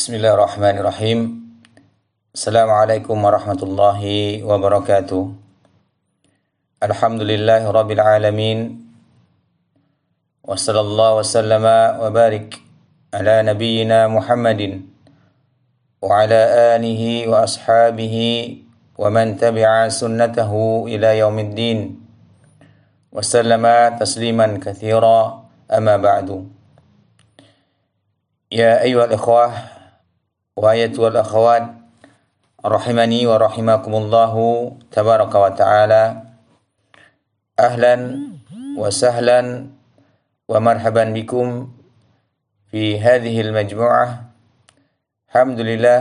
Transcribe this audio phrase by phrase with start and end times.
[0.00, 1.18] بسم الله الرحمن الرحيم
[2.32, 4.00] السلام عليكم ورحمة الله
[4.48, 5.22] وبركاته
[6.88, 8.58] الحمد لله رب العالمين
[10.48, 11.64] وصلى الله وسلم
[12.00, 12.48] وبارك
[13.12, 14.88] على نبينا محمد
[16.00, 16.40] وعلى
[16.80, 18.16] آله وأصحابه
[18.96, 20.52] ومن تبع سنته
[20.88, 21.78] إلى يوم الدين
[23.12, 23.64] وسلم
[24.00, 26.48] تسليما كثيرا أما بعد
[28.48, 29.79] يا أيها الإخوة
[30.59, 31.65] وآية والأخوات
[32.65, 34.33] رحمني ورحمكم الله
[34.91, 36.03] تبارك وتعالى
[37.59, 37.95] أهلا
[38.77, 39.41] وسهلا
[40.47, 41.47] ومرحبا بكم
[42.71, 44.07] في هذه المجموعة
[45.27, 45.99] الحمد لله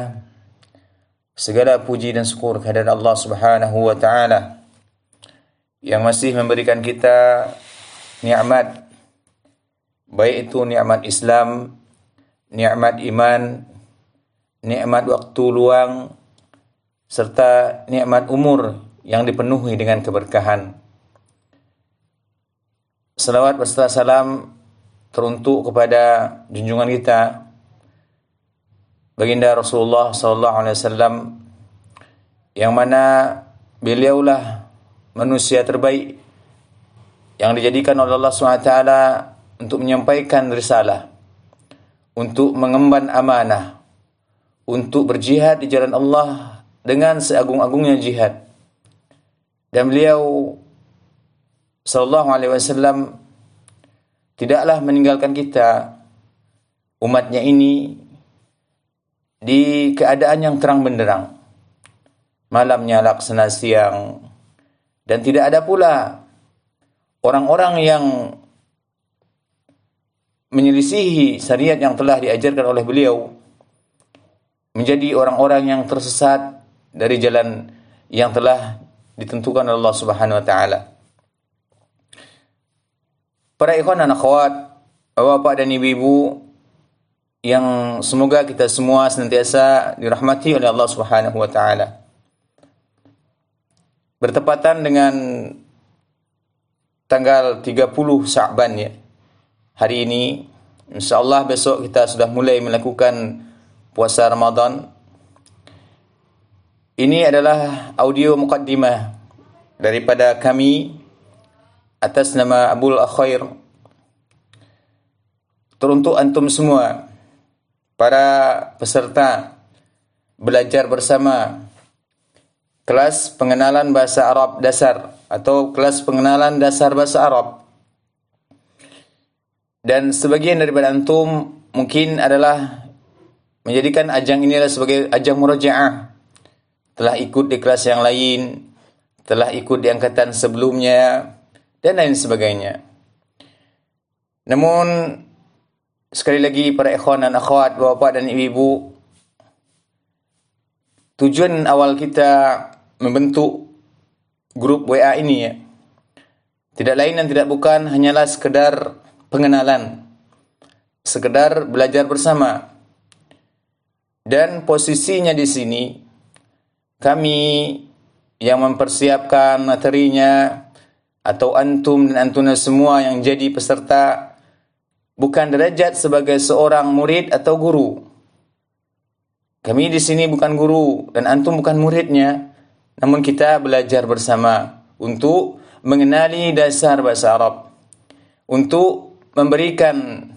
[1.34, 4.62] segala puji dan syukur kehadirat Allah Subhanahu wa taala
[5.82, 7.50] yang masih memberikan kita
[8.22, 8.86] nikmat
[10.06, 11.74] baik itu nikmat Islam,
[12.54, 13.66] nikmat iman,
[14.65, 16.13] nikmat waktu luang,
[17.09, 20.75] serta nikmat umur yang dipenuhi dengan keberkahan.
[23.19, 24.55] Salawat beserta salam
[25.11, 27.49] teruntuk kepada junjungan kita
[29.19, 31.13] baginda Rasulullah sallallahu alaihi wasallam
[32.55, 33.03] yang mana
[33.83, 34.63] beliaulah
[35.15, 36.15] manusia terbaik
[37.39, 38.71] yang dijadikan oleh Allah SWT
[39.63, 41.07] untuk menyampaikan risalah,
[42.11, 43.78] untuk mengemban amanah,
[44.69, 48.45] untuk berjihad di jalan Allah dengan seagung-agungnya jihad.
[49.73, 50.53] Dan beliau
[51.89, 53.17] sallallahu alaihi wasallam
[54.37, 55.97] tidaklah meninggalkan kita
[57.01, 57.97] umatnya ini
[59.41, 61.33] di keadaan yang terang benderang.
[62.49, 64.25] Malamnya laksana siang
[65.05, 66.25] dan tidak ada pula
[67.21, 68.03] orang-orang yang
[70.49, 73.29] menyelisihi syariat yang telah diajarkan oleh beliau
[74.79, 76.63] menjadi orang-orang yang tersesat
[76.95, 77.67] dari jalan
[78.07, 78.79] yang telah
[79.19, 80.79] ditentukan oleh Allah Subhanahu wa taala.
[83.59, 84.71] Para ikhwan dan akhwat,
[85.19, 86.39] bapak dan ibu-ibu
[87.43, 91.99] yang semoga kita semua senantiasa dirahmati oleh Allah Subhanahu wa taala.
[94.23, 95.13] Bertepatan dengan
[97.11, 97.91] tanggal 30
[98.23, 98.95] Sa'ban ya.
[99.75, 100.47] Hari ini
[100.95, 103.48] insyaallah besok kita sudah mulai melakukan
[103.99, 104.87] puasa Ramadan.
[106.95, 109.11] Ini adalah audio mukaddimah
[109.75, 111.03] daripada kami
[111.99, 113.43] atas nama Abul Akhair
[115.75, 117.11] teruntuk antum semua
[117.99, 119.59] para peserta
[120.39, 121.67] belajar bersama
[122.87, 127.67] kelas pengenalan bahasa Arab dasar atau kelas pengenalan dasar bahasa Arab.
[129.83, 132.88] Dan sebagian daripada antum mungkin adalah
[133.63, 136.13] menjadikan ajang inilah sebagai ajang murajaah.
[136.95, 138.69] Telah ikut di kelas yang lain,
[139.23, 141.31] telah ikut di angkatan sebelumnya,
[141.79, 142.83] dan lain sebagainya.
[144.49, 145.15] Namun,
[146.11, 148.91] sekali lagi para ikhwan dan akhwat, bapak dan ibu-ibu,
[151.15, 152.65] tujuan awal kita
[152.99, 153.69] membentuk
[154.57, 155.53] grup WA ini ya,
[156.75, 158.97] tidak lain dan tidak bukan hanyalah sekedar
[159.29, 160.03] pengenalan,
[161.05, 162.78] sekedar belajar bersama,
[164.29, 165.83] dan posisinya di sini
[167.01, 167.39] kami
[168.37, 170.63] yang mempersiapkan materinya
[171.25, 174.37] atau antum dan antuna semua yang jadi peserta
[175.17, 177.89] bukan derajat sebagai seorang murid atau guru.
[179.59, 182.55] Kami di sini bukan guru dan antum bukan muridnya,
[183.01, 187.67] namun kita belajar bersama untuk mengenali dasar bahasa Arab,
[188.47, 190.28] untuk memberikan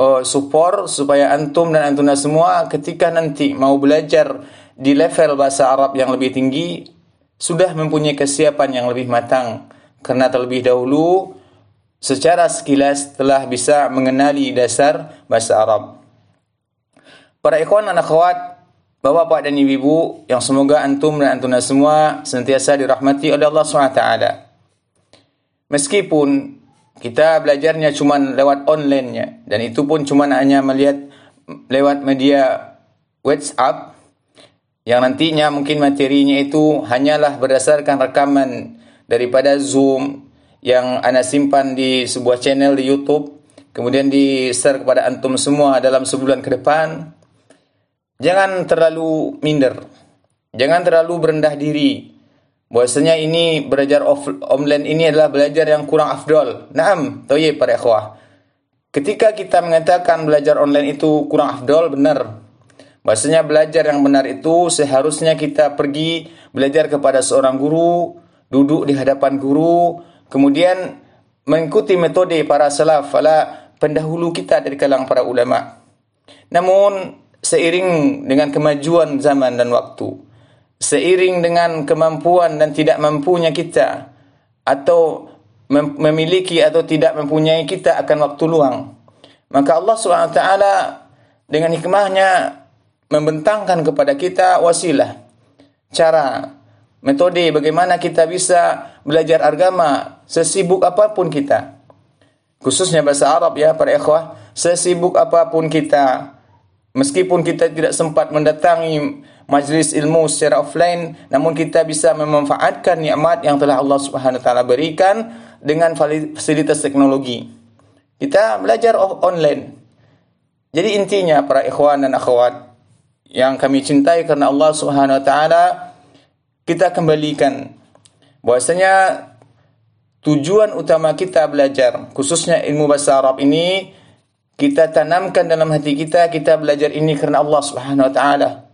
[0.00, 4.44] uh, support supaya antum dan antuna semua ketika nanti mau belajar
[4.76, 6.84] di level bahasa Arab yang lebih tinggi
[7.36, 9.68] sudah mempunyai kesiapan yang lebih matang
[10.00, 11.36] karena terlebih dahulu
[12.00, 15.82] secara sekilas telah bisa mengenali dasar bahasa Arab.
[17.40, 18.58] Para ikhwan dan akhwat,
[19.00, 24.02] bapak-bapak dan ibu-ibu yang semoga antum dan antuna semua senantiasa dirahmati oleh Allah SWT.
[25.70, 26.55] Meskipun
[26.96, 29.44] kita belajarnya cuma lewat online-nya.
[29.44, 30.96] Dan itu pun cuma hanya melihat
[31.68, 32.74] lewat media
[33.20, 33.94] WhatsApp
[34.86, 38.78] yang nantinya mungkin materinya itu hanyalah berdasarkan rekaman
[39.10, 40.30] daripada Zoom
[40.62, 43.36] yang Anda simpan di sebuah channel di YouTube
[43.76, 47.12] kemudian di-share kepada antum semua dalam sebulan ke depan.
[48.16, 49.84] Jangan terlalu minder.
[50.56, 52.15] Jangan terlalu berendah diri
[52.70, 56.70] bahwasanya ini belajar off, online ini adalah belajar yang kurang afdol.
[56.74, 58.18] Naam, thayyib para ikhwah.
[58.90, 62.42] Ketika kita mengatakan belajar online itu kurang afdol, benar.
[63.06, 68.18] Bahasanya belajar yang benar itu seharusnya kita pergi belajar kepada seorang guru,
[68.50, 70.98] duduk di hadapan guru, kemudian
[71.46, 75.78] mengikuti metode para salaf, para pendahulu kita dari kalangan para ulama.
[76.50, 80.25] Namun seiring dengan kemajuan zaman dan waktu,
[80.76, 84.12] seiring dengan kemampuan dan tidak mampunya kita
[84.66, 85.32] atau
[85.98, 88.94] memiliki atau tidak mempunyai kita akan waktu luang,
[89.50, 90.40] maka Allah SWT
[91.50, 92.30] dengan hikmahnya
[93.10, 95.26] membentangkan kepada kita wasilah,
[95.90, 96.54] cara,
[97.02, 101.78] metode bagaimana kita bisa belajar agama sesibuk apa pun kita.
[102.62, 106.34] Khususnya bahasa Arab ya para ikhwah, sesibuk apa pun kita,
[106.94, 113.56] meskipun kita tidak sempat mendatangi majlis ilmu secara offline, namun kita bisa memanfaatkan nikmat yang
[113.58, 115.30] telah Allah Subhanahu wa taala berikan
[115.62, 117.46] dengan fasilitas teknologi.
[118.18, 119.74] Kita belajar online.
[120.74, 122.74] Jadi intinya para ikhwan dan akhwat
[123.30, 125.64] yang kami cintai karena Allah Subhanahu wa taala
[126.66, 127.70] kita kembalikan
[128.42, 129.24] bahwasanya
[130.26, 133.94] tujuan utama kita belajar khususnya ilmu bahasa Arab ini
[134.58, 138.65] kita tanamkan dalam hati kita kita belajar ini karena Allah Subhanahu wa taala.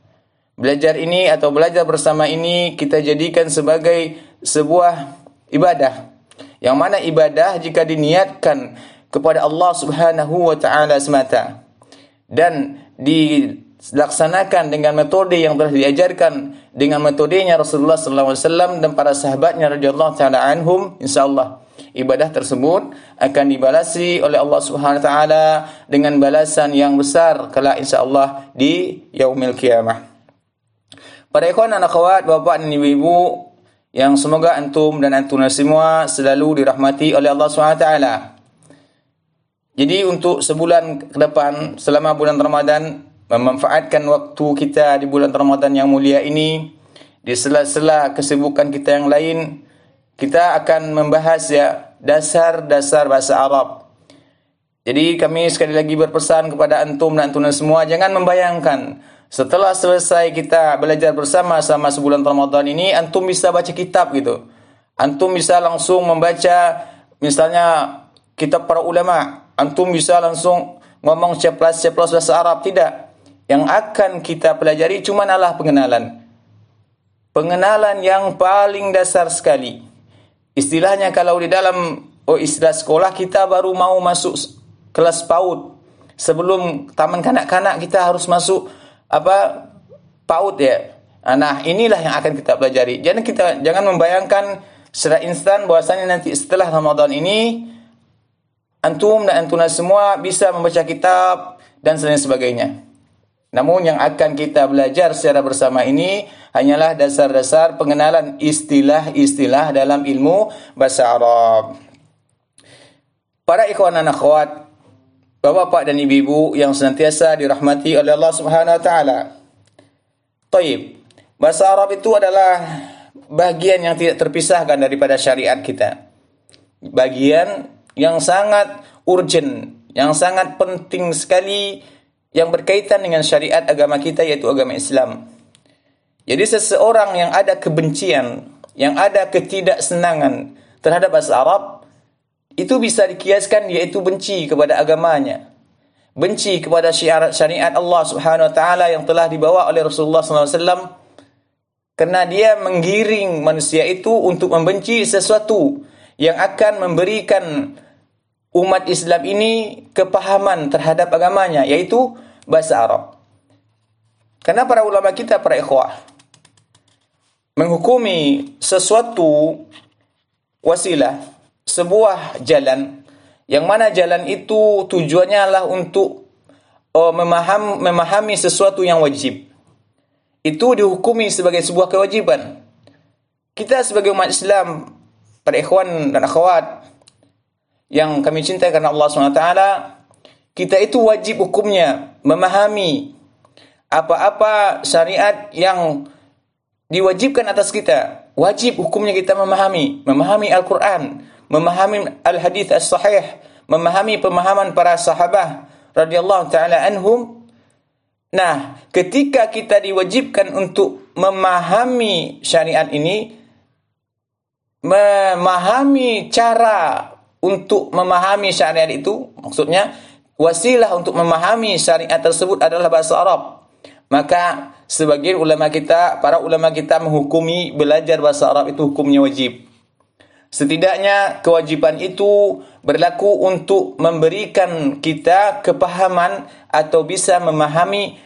[0.62, 4.14] Belajar ini atau belajar bersama ini kita jadikan sebagai
[4.46, 5.10] sebuah
[5.50, 6.14] ibadah.
[6.62, 8.78] Yang mana ibadah jika diniatkan
[9.10, 11.66] kepada Allah Subhanahu wa taala semata
[12.30, 13.50] dan di
[13.90, 20.46] laksanakan dengan metode yang telah diajarkan dengan metodenya Rasulullah wasallam dan para sahabatnya radhiyallahu taala
[20.46, 21.58] anhum insyaallah
[21.90, 25.44] ibadah tersebut akan dibalasi oleh Allah Subhanahu wa taala
[25.90, 30.11] dengan balasan yang besar kala insyaallah di yaumil kiamah.
[31.32, 33.48] Para ikhwan dan akhwat, bapak dan ibu-ibu
[33.88, 38.14] yang semoga antum dan antuna semua selalu dirahmati oleh Allah taala.
[39.72, 45.88] Jadi untuk sebulan ke depan selama bulan Ramadan memanfaatkan waktu kita di bulan Ramadan yang
[45.88, 46.76] mulia ini
[47.24, 49.64] di sela-sela kesibukan kita yang lain
[50.20, 53.88] kita akan membahas ya dasar-dasar bahasa Arab.
[54.84, 59.00] Jadi kami sekali lagi berpesan kepada antum dan antunan semua jangan membayangkan
[59.32, 64.44] setelah selesai kita belajar bersama sama sebulan Ramadan ini antum bisa baca kitab gitu.
[64.92, 66.84] Antum bisa langsung membaca
[67.16, 67.96] misalnya
[68.36, 73.16] kitab para ulama, antum bisa langsung ngomong ceplas-ceplos bahasa Arab tidak
[73.48, 76.28] yang akan kita pelajari cuma adalah pengenalan.
[77.32, 79.80] Pengenalan yang paling dasar sekali.
[80.52, 84.36] Istilahnya kalau di dalam oh istilah sekolah kita baru mau masuk
[84.92, 85.72] kelas PAUD.
[86.20, 88.81] Sebelum taman kanak-kanak kita harus masuk
[89.12, 89.68] apa
[90.24, 90.96] PAUD ya.
[91.36, 93.04] Nah, inilah yang akan kita pelajari.
[93.04, 94.44] Jangan kita jangan membayangkan
[94.88, 97.68] secara instan bahwasanya nanti setelah Ramadan ini
[98.82, 102.82] antum dan antuna semua bisa membaca kitab dan sebagainya.
[103.52, 106.24] Namun yang akan kita belajar secara bersama ini
[106.56, 111.76] hanyalah dasar-dasar pengenalan istilah-istilah dalam ilmu bahasa Arab.
[113.44, 114.71] Para ikhwan dan akhwat,
[115.42, 119.18] Bapak-bapak dan ibu-ibu yang senantiasa dirahmati oleh Allah Subhanahu wa taala.
[120.46, 121.02] Taib.
[121.34, 122.62] Bahasa Arab itu adalah
[123.26, 126.06] bagian yang tidak terpisahkan daripada syariat kita.
[126.78, 127.66] Bagian
[127.98, 131.82] yang sangat urgent, yang sangat penting sekali
[132.30, 135.26] yang berkaitan dengan syariat agama kita yaitu agama Islam.
[136.22, 138.46] Jadi seseorang yang ada kebencian,
[138.78, 141.81] yang ada ketidaksenangan terhadap bahasa Arab
[142.56, 145.48] itu bisa dikiaskan yaitu benci kepada agamanya.
[146.12, 151.00] Benci kepada syariat, syariat Allah Subhanahu wa taala yang telah dibawa oleh Rasulullah SAW
[151.96, 155.80] karena dia menggiring manusia itu untuk membenci sesuatu
[156.20, 157.72] yang akan memberikan
[158.52, 159.52] umat Islam ini
[159.96, 162.12] kepahaman terhadap agamanya yaitu
[162.44, 163.02] bahasa Arab.
[164.44, 165.96] Karena para ulama kita para ikhwah
[167.56, 169.64] menghukumi sesuatu
[170.60, 171.31] wasilah
[171.72, 173.02] sebuah jalan
[173.52, 176.24] yang mana jalan itu tujuannya adalah untuk
[176.94, 179.44] oh, memaham, memahami sesuatu yang wajib.
[180.42, 182.64] Itu dihukumi sebagai sebuah kewajiban.
[183.52, 184.96] Kita sebagai umat Islam,
[185.44, 186.88] para ikhwan dan akhwat,
[187.92, 189.44] yang kami cintai karena Allah SWT,
[190.56, 193.12] kita itu wajib hukumnya memahami
[193.92, 196.08] apa-apa syariat yang
[196.88, 198.32] diwajibkan atas kita.
[198.32, 201.20] Wajib hukumnya kita memahami, memahami Al-Quran,
[201.52, 207.44] memahami Al-Hadith As-Sahih, memahami pemahaman para sahabat radhiyallahu taala anhum.
[208.32, 213.36] Nah, ketika kita diwajibkan untuk memahami syariat ini,
[214.80, 217.12] memahami cara
[217.44, 219.92] untuk memahami syariat itu, maksudnya
[220.40, 223.68] wasilah untuk memahami syariat tersebut adalah bahasa Arab.
[224.08, 229.71] Maka sebagian ulama kita, para ulama kita menghukumi belajar bahasa Arab itu hukumnya wajib.
[230.52, 238.20] Setidaknya kewajiban itu berlaku untuk memberikan kita kepahaman atau bisa memahami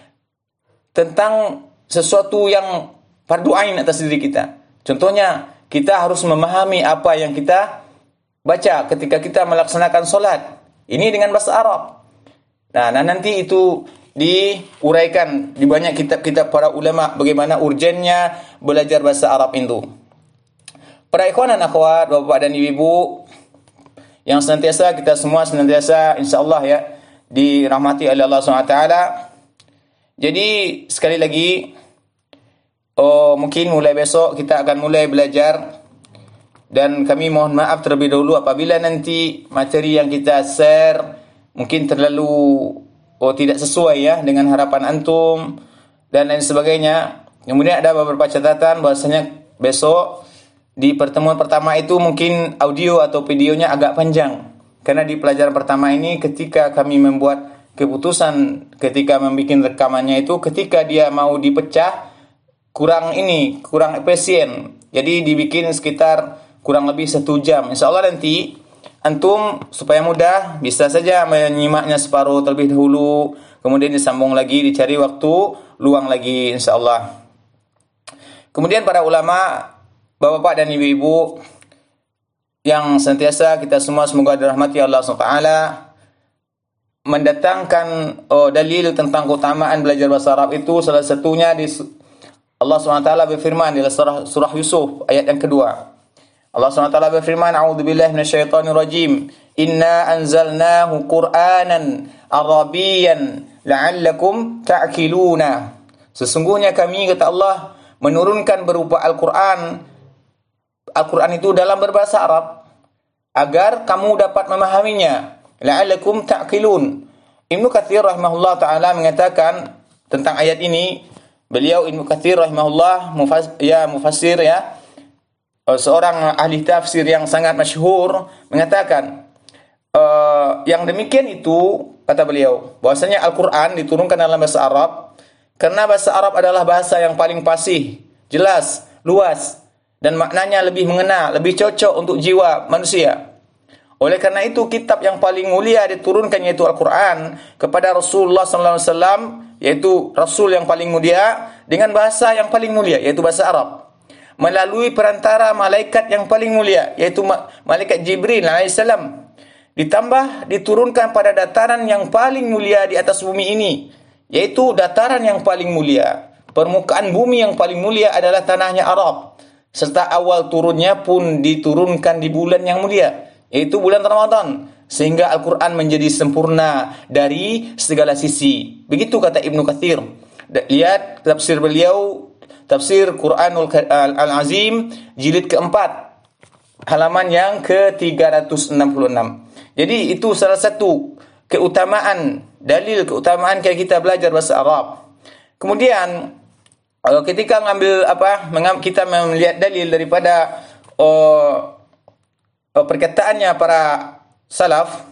[0.90, 2.90] tentang sesuatu yang
[3.30, 4.58] fardu ain atas diri kita.
[4.82, 7.86] Contohnya, kita harus memahami apa yang kita
[8.42, 10.40] baca ketika kita melaksanakan solat.
[10.90, 12.10] Ini dengan bahasa Arab.
[12.74, 13.86] Nah, nah nanti itu
[14.18, 19.82] diuraikan di banyak kitab-kitab para ulama bagaimana urgennya belajar bahasa Arab itu.
[21.16, 23.24] Para ikhwan dan akhwat, bapak dan ibu
[24.28, 26.92] yang senantiasa kita semua senantiasa insyaallah ya
[27.32, 28.76] dirahmati oleh Allah SWT.
[30.20, 30.48] Jadi
[30.92, 31.72] sekali lagi
[33.00, 35.80] oh mungkin mulai besok kita akan mulai belajar
[36.68, 41.00] dan kami mohon maaf terlebih dahulu apabila nanti materi yang kita share
[41.56, 42.28] mungkin terlalu
[43.16, 45.64] oh tidak sesuai ya dengan harapan antum
[46.12, 47.24] dan lain sebagainya.
[47.48, 50.35] Kemudian ada beberapa catatan bahwasanya besok
[50.76, 54.52] di pertemuan pertama itu mungkin audio atau videonya agak panjang.
[54.84, 61.08] Karena di pelajaran pertama ini ketika kami membuat keputusan ketika membuat rekamannya itu ketika dia
[61.08, 62.12] mau dipecah
[62.76, 64.76] kurang ini, kurang efisien.
[64.92, 67.72] Jadi dibikin sekitar kurang lebih satu jam.
[67.72, 68.60] Insya Allah nanti
[69.00, 73.32] antum supaya mudah bisa saja menyimaknya separuh terlebih dahulu,
[73.64, 75.34] kemudian disambung lagi, dicari waktu
[75.80, 77.16] luang lagi insya Allah.
[78.52, 79.75] Kemudian para ulama
[80.16, 81.44] Bapak-bapak dan ibu-ibu
[82.64, 85.28] yang senantiasa kita semua semoga dirahmati Allah SWT
[87.04, 87.86] mendatangkan
[88.32, 91.68] oh, dalil tentang keutamaan belajar bahasa Arab itu salah satunya di
[92.56, 95.92] Allah SWT berfirman di surah, surah Yusuf ayat yang kedua.
[96.56, 99.28] Allah SWT berfirman, A'udhu billahi rajim.
[99.60, 105.76] Inna anzalnahu Qur'anan Arabiyan la'allakum ta'kiluna.
[106.16, 109.92] Sesungguhnya kami kata Allah menurunkan berupa Al-Qur'an
[110.96, 112.64] Al-Quran itu dalam berbahasa Arab
[113.36, 115.36] agar kamu dapat memahaminya.
[115.60, 117.04] La'alakum ta'qilun.
[117.52, 119.76] Ibnu Katsir rahimahullah taala mengatakan
[120.08, 121.04] tentang ayat ini,
[121.52, 124.76] beliau Ibnu Katsir rahimahullah mufas, ya mufassir ya
[125.66, 129.26] seorang ahli tafsir yang sangat masyhur mengatakan
[129.90, 135.18] uh, yang demikian itu kata beliau bahwasanya Al-Qur'an diturunkan dalam bahasa Arab
[135.58, 137.98] karena bahasa Arab adalah bahasa yang paling fasih,
[138.30, 139.65] jelas, luas
[140.00, 143.36] dan maknanya lebih mengena, lebih cocok untuk jiwa manusia.
[143.96, 149.20] Oleh karena itu kitab yang paling mulia diturunkan yaitu Al-Qur'an kepada Rasulullah sallallahu alaihi wasallam
[149.56, 153.88] yaitu rasul yang paling mulia dengan bahasa yang paling mulia yaitu bahasa Arab.
[154.36, 157.24] Melalui perantara malaikat yang paling mulia yaitu
[157.64, 159.32] malaikat Jibril alaihissalam
[159.80, 163.72] ditambah diturunkan pada dataran yang paling mulia di atas bumi ini
[164.28, 166.36] yaitu dataran yang paling mulia.
[166.52, 169.36] Permukaan bumi yang paling mulia adalah tanahnya Arab
[169.76, 174.72] serta awal turunnya pun diturunkan di bulan yang mulia yaitu bulan Ramadan.
[174.86, 178.86] Sehingga Al-Qur'an menjadi sempurna dari segala sisi.
[178.86, 179.98] Begitu kata Ibnu Katsir.
[180.46, 182.30] Lihat tafsir beliau
[182.70, 186.22] tafsir Quranul Al-Azim jilid keempat
[186.86, 191.20] halaman yang ke-366 jadi itu salah satu
[191.52, 195.12] keutamaan dalil keutamaan kayak kita belajar bahasa Arab.
[195.60, 196.32] Kemudian
[197.06, 198.50] kalau ketika ngambil apa
[198.82, 200.66] kita melihat dalil daripada
[200.98, 201.78] oh,
[202.74, 204.18] oh, perkataannya para
[204.50, 205.06] salaf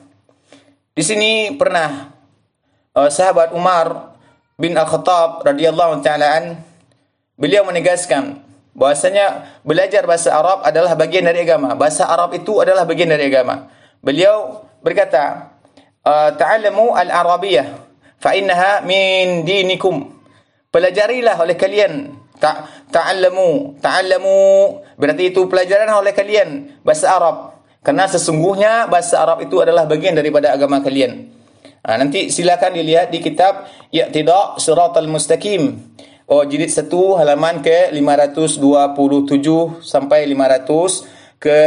[0.90, 2.10] di sini pernah
[2.98, 4.18] oh, sahabat Umar
[4.58, 6.44] bin Al-Khattab radhiyallahu taala an
[7.38, 8.42] beliau menegaskan
[8.74, 11.78] bahwasanya belajar bahasa Arab adalah bagian dari agama.
[11.78, 13.70] Bahasa Arab itu adalah bagian dari agama.
[14.02, 15.54] Beliau berkata,
[16.34, 17.70] "Ta'allamu al-Arabiyyah
[18.18, 20.13] fa innaha min dinikum."
[20.74, 22.18] Pelajarilah oleh kalian.
[22.42, 24.38] Ta ta'allamu ta'allamu.
[24.98, 26.82] Berarti itu pelajaran oleh kalian.
[26.82, 27.62] Bahasa Arab.
[27.86, 31.30] Karena sesungguhnya bahasa Arab itu adalah bagian daripada agama kalian.
[31.84, 35.94] Ha, nanti silakan dilihat di kitab Ya'tida Siratal Mustaqim.
[36.24, 36.88] Oh jilid 1
[37.20, 41.60] halaman ke 527 sampai 500 ke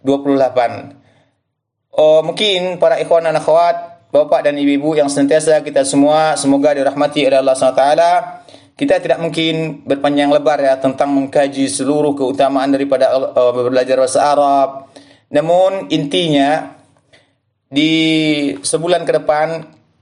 [0.00, 1.92] 28.
[1.92, 7.26] Oh mungkin para ikhwan dan akhwat bapak dan ibu-ibu yang senantiasa kita semua semoga dirahmati
[7.26, 7.82] oleh Allah SWT
[8.78, 14.90] kita tidak mungkin berpanjang lebar ya tentang mengkaji seluruh keutamaan daripada uh, belajar bahasa Arab.
[15.30, 16.74] Namun intinya
[17.70, 17.90] di
[18.58, 19.46] sebulan ke depan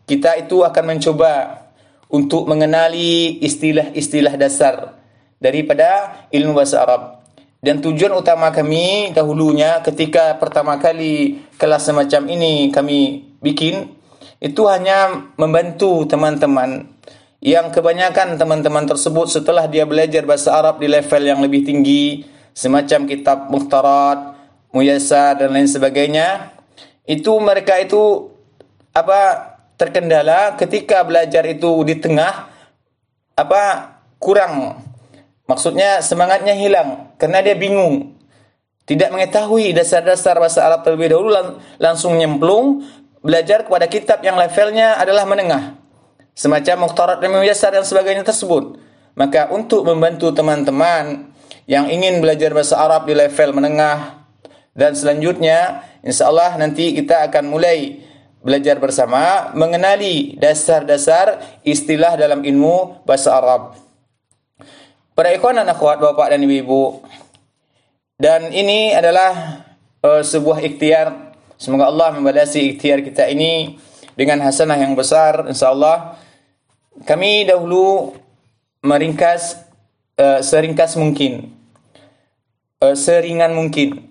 [0.09, 1.65] kita itu akan mencoba
[2.09, 4.97] untuk mengenali istilah-istilah dasar
[5.37, 7.25] daripada ilmu bahasa Arab.
[7.61, 14.02] Dan tujuan utama kami dahulunya ketika pertama kali kelas semacam ini kami bikin
[14.43, 16.91] itu hanya membantu teman-teman.
[17.39, 23.07] Yang kebanyakan teman-teman tersebut setelah dia belajar bahasa Arab di level yang lebih tinggi, semacam
[23.07, 24.35] kitab Muhtarat,
[24.75, 26.55] Muyasar dan lain sebagainya,
[27.07, 28.31] itu mereka itu
[28.95, 32.51] apa terkendala ketika belajar itu di tengah
[33.35, 33.63] apa
[34.23, 34.83] kurang.
[35.47, 38.15] Maksudnya semangatnya hilang karena dia bingung.
[38.83, 42.83] Tidak mengetahui dasar-dasar bahasa Arab terlebih dahulu lang langsung nyemplung
[43.23, 45.79] belajar kepada kitab yang levelnya adalah menengah
[46.35, 48.77] semacam Mukhtarat dan Muyassar dan sebagainya tersebut.
[49.15, 51.31] Maka untuk membantu teman-teman
[51.71, 54.25] yang ingin belajar bahasa Arab di level menengah
[54.73, 58.01] dan selanjutnya insya Allah nanti kita akan mulai
[58.43, 63.77] belajar bersama mengenali dasar-dasar istilah dalam ilmu bahasa Arab.
[65.13, 67.05] Para ikhwan dan akhwat, bapak dan ibu-ibu.
[68.17, 69.61] Dan ini adalah
[70.01, 71.32] uh, sebuah ikhtiar.
[71.63, 73.79] Semoga Allah membalasi ikhtiar kita ini
[74.19, 76.19] dengan hasanah yang besar insyaallah.
[77.07, 78.19] Kami dahulu
[78.83, 79.63] meringkas
[80.19, 81.55] uh, seringkas mungkin
[82.83, 84.11] uh, seringan mungkin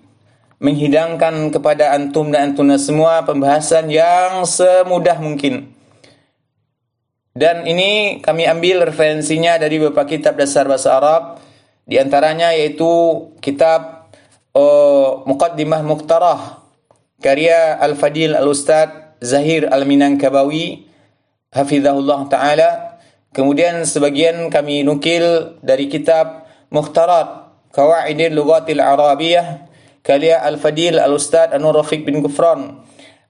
[0.64, 5.76] menghidangkan kepada antum dan antuna semua pembahasan yang semudah mungkin.
[7.36, 11.36] Dan ini kami ambil referensinya dari beberapa kitab dasar bahasa Arab
[11.84, 12.88] di antaranya yaitu
[13.44, 14.08] kitab
[14.56, 16.61] uh, Muqaddimah Muqtarah
[17.22, 20.90] karya Al-Fadil Al-Ustadz Zahir Al-Minangkabawi
[21.54, 22.70] hafizahullah taala.
[23.32, 29.70] Kemudian sebagian kami nukil dari kitab Mukhtarat Qawaidil Lughatil Arabiyah
[30.04, 32.82] karya Al-Fadil Al-Ustaz Anur Rafiq bin Gufran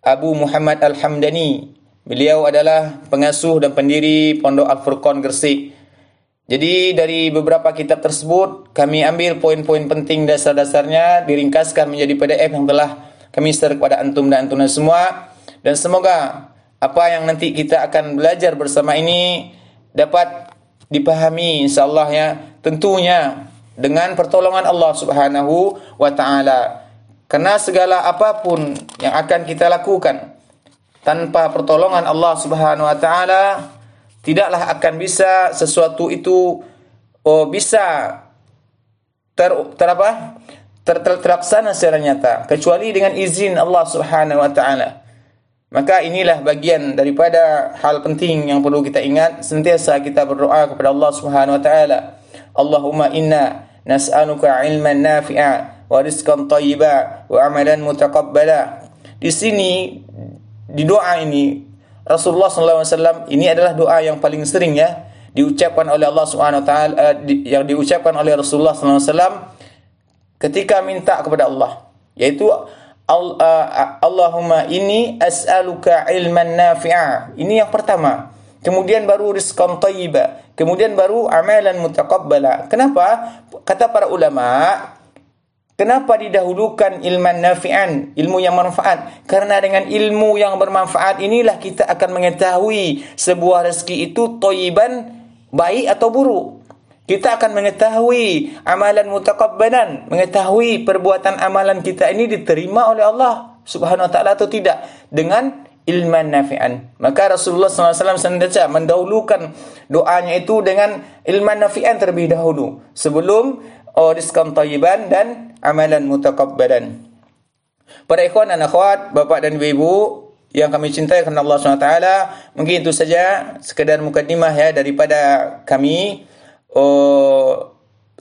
[0.02, 1.78] Abu Muhammad Al-Hamdani.
[2.02, 5.70] Beliau adalah pengasuh dan pendiri Pondok Al-Furqan Gresik.
[6.50, 13.11] Jadi dari beberapa kitab tersebut kami ambil poin-poin penting dasar-dasarnya diringkaskan menjadi PDF yang telah
[13.32, 15.32] kami share kepada antum dan antuna semua
[15.64, 16.48] dan semoga
[16.78, 19.50] apa yang nanti kita akan belajar bersama ini
[19.96, 20.52] dapat
[20.92, 22.28] dipahami insyaallah ya
[22.60, 26.84] tentunya dengan pertolongan Allah Subhanahu wa taala.
[27.26, 30.36] Karena segala apa pun yang akan kita lakukan
[31.00, 33.72] tanpa pertolongan Allah Subhanahu wa taala
[34.20, 36.60] tidaklah akan bisa sesuatu itu
[37.24, 38.20] oh bisa
[39.32, 40.36] ter, ter apa?
[40.82, 45.06] Ter, ter, terlaksana secara nyata kecuali dengan izin Allah Subhanahu wa taala.
[45.70, 51.10] Maka inilah bagian daripada hal penting yang perlu kita ingat sentiasa kita berdoa kepada Allah
[51.14, 51.98] Subhanahu wa taala.
[52.52, 58.90] Allahumma inna nas'aluka ilman nafi'a wa rizqan thayyiba wa amalan mutaqabbala.
[59.22, 60.02] Di sini
[60.66, 61.62] di doa ini
[62.02, 66.92] Rasulullah SAW ini adalah doa yang paling sering ya diucapkan oleh Allah Subhanahu wa taala
[67.24, 69.51] eh, yang diucapkan oleh Rasulullah SAW
[70.42, 71.86] ketika minta kepada Allah
[72.18, 72.50] yaitu
[74.02, 77.36] Allahumma ini as'aluka ilman nafi'a.
[77.36, 78.32] Ini yang pertama.
[78.62, 80.54] Kemudian baru rizqan tayyiba.
[80.54, 82.70] Kemudian baru amalan mutaqabbala.
[82.70, 83.36] Kenapa?
[83.66, 84.78] Kata para ulama,
[85.74, 89.26] kenapa didahulukan ilman nafi'an, ilmu yang bermanfaat?
[89.26, 95.10] Karena dengan ilmu yang bermanfaat inilah kita akan mengetahui sebuah rezeki itu toyiban
[95.50, 96.61] baik atau buruk.
[97.02, 104.12] Kita akan mengetahui amalan mutakabbalan, mengetahui perbuatan amalan kita ini diterima oleh Allah Subhanahu wa
[104.12, 106.94] taala atau tidak dengan ilman nafi'an.
[107.02, 109.50] Maka Rasulullah SAW senantiasa mendahulukan
[109.90, 113.58] doanya itu dengan ilman nafi'an terlebih dahulu sebelum
[113.98, 117.02] oh, rizqan tayyiban dan amalan mutakabbalan.
[118.06, 121.88] Para ikhwan dan akhwat, bapak dan ibu yang kami cintai karena Allah SWT,
[122.56, 126.28] mungkin itu saja sekedar mukadimah ya daripada kami
[126.76, 127.72] oh,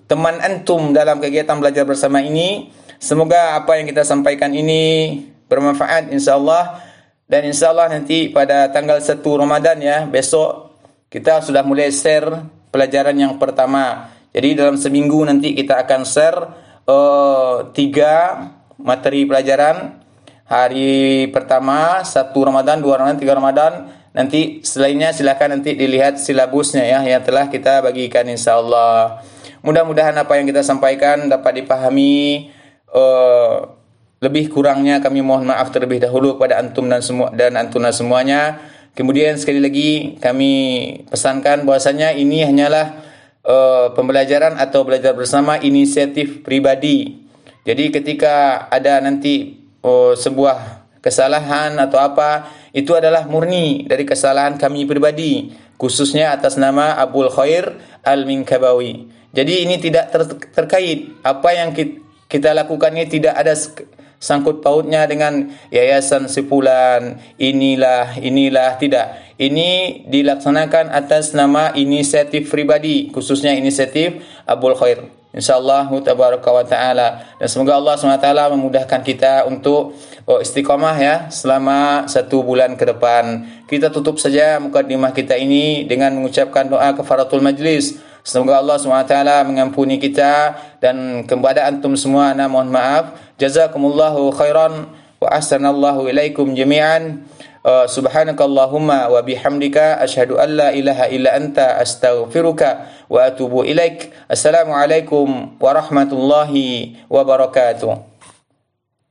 [0.08, 2.72] teman antum dalam kegiatan belajar bersama ini.
[3.02, 5.18] Semoga apa yang kita sampaikan ini
[5.50, 6.80] bermanfaat insyaallah
[7.26, 10.72] dan insyaallah nanti pada tanggal 1 Ramadan ya besok
[11.12, 12.28] kita sudah mulai share
[12.72, 14.12] pelajaran yang pertama.
[14.32, 16.40] Jadi dalam seminggu nanti kita akan share
[16.88, 18.48] uh, tiga
[18.80, 20.00] materi pelajaran.
[20.52, 27.00] Hari pertama satu Ramadan, dua Ramadan, tiga Ramadan, Nanti selainnya silakan nanti dilihat silabusnya ya
[27.08, 29.24] yang telah kita bagikan insyaallah.
[29.64, 32.50] Mudah-mudahan apa yang kita sampaikan dapat dipahami
[32.92, 33.72] uh,
[34.20, 38.60] lebih kurangnya kami mohon maaf terlebih dahulu kepada antum dan semua dan antuna semuanya.
[38.92, 40.52] Kemudian sekali lagi kami
[41.08, 43.00] pesankan bahwasanya ini hanyalah
[43.48, 47.24] uh, pembelajaran atau belajar bersama inisiatif pribadi.
[47.64, 54.88] Jadi ketika ada nanti uh, sebuah kesalahan atau apa itu adalah murni dari kesalahan kami
[54.88, 59.12] pribadi khususnya atas nama Abdul Khair Al-Minkabawi.
[59.32, 61.20] Jadi ini tidak ter terkait.
[61.24, 61.72] Apa yang
[62.28, 63.56] kita lakukan ini tidak ada
[64.22, 69.20] sangkut pautnya dengan yayasan sepulan inilah inilah tidak.
[69.36, 77.80] Ini dilaksanakan atas nama inisiatif pribadi khususnya inisiatif Abul Khair insyaallah wa taala dan semoga
[77.80, 79.96] Allah SWT memudahkan kita untuk
[80.28, 86.12] oh, istiqamah ya selama satu bulan ke depan kita tutup saja mukadimah kita ini dengan
[86.20, 89.18] mengucapkan doa kafaratul majlis Semoga Allah SWT
[89.50, 93.18] mengampuni kita dan kepada antum semua ana mohon maaf.
[93.42, 97.26] Jazakumullahu khairan wa ahsanallahu ilaikum jami'an.
[97.62, 104.10] Uh, subhanakallahumma wa bihamdika asyhadu an la ilaha illa anta astaghfiruka wa atubu ilaik.
[104.26, 108.11] Assalamualaikum warahmatullahi wabarakatuh.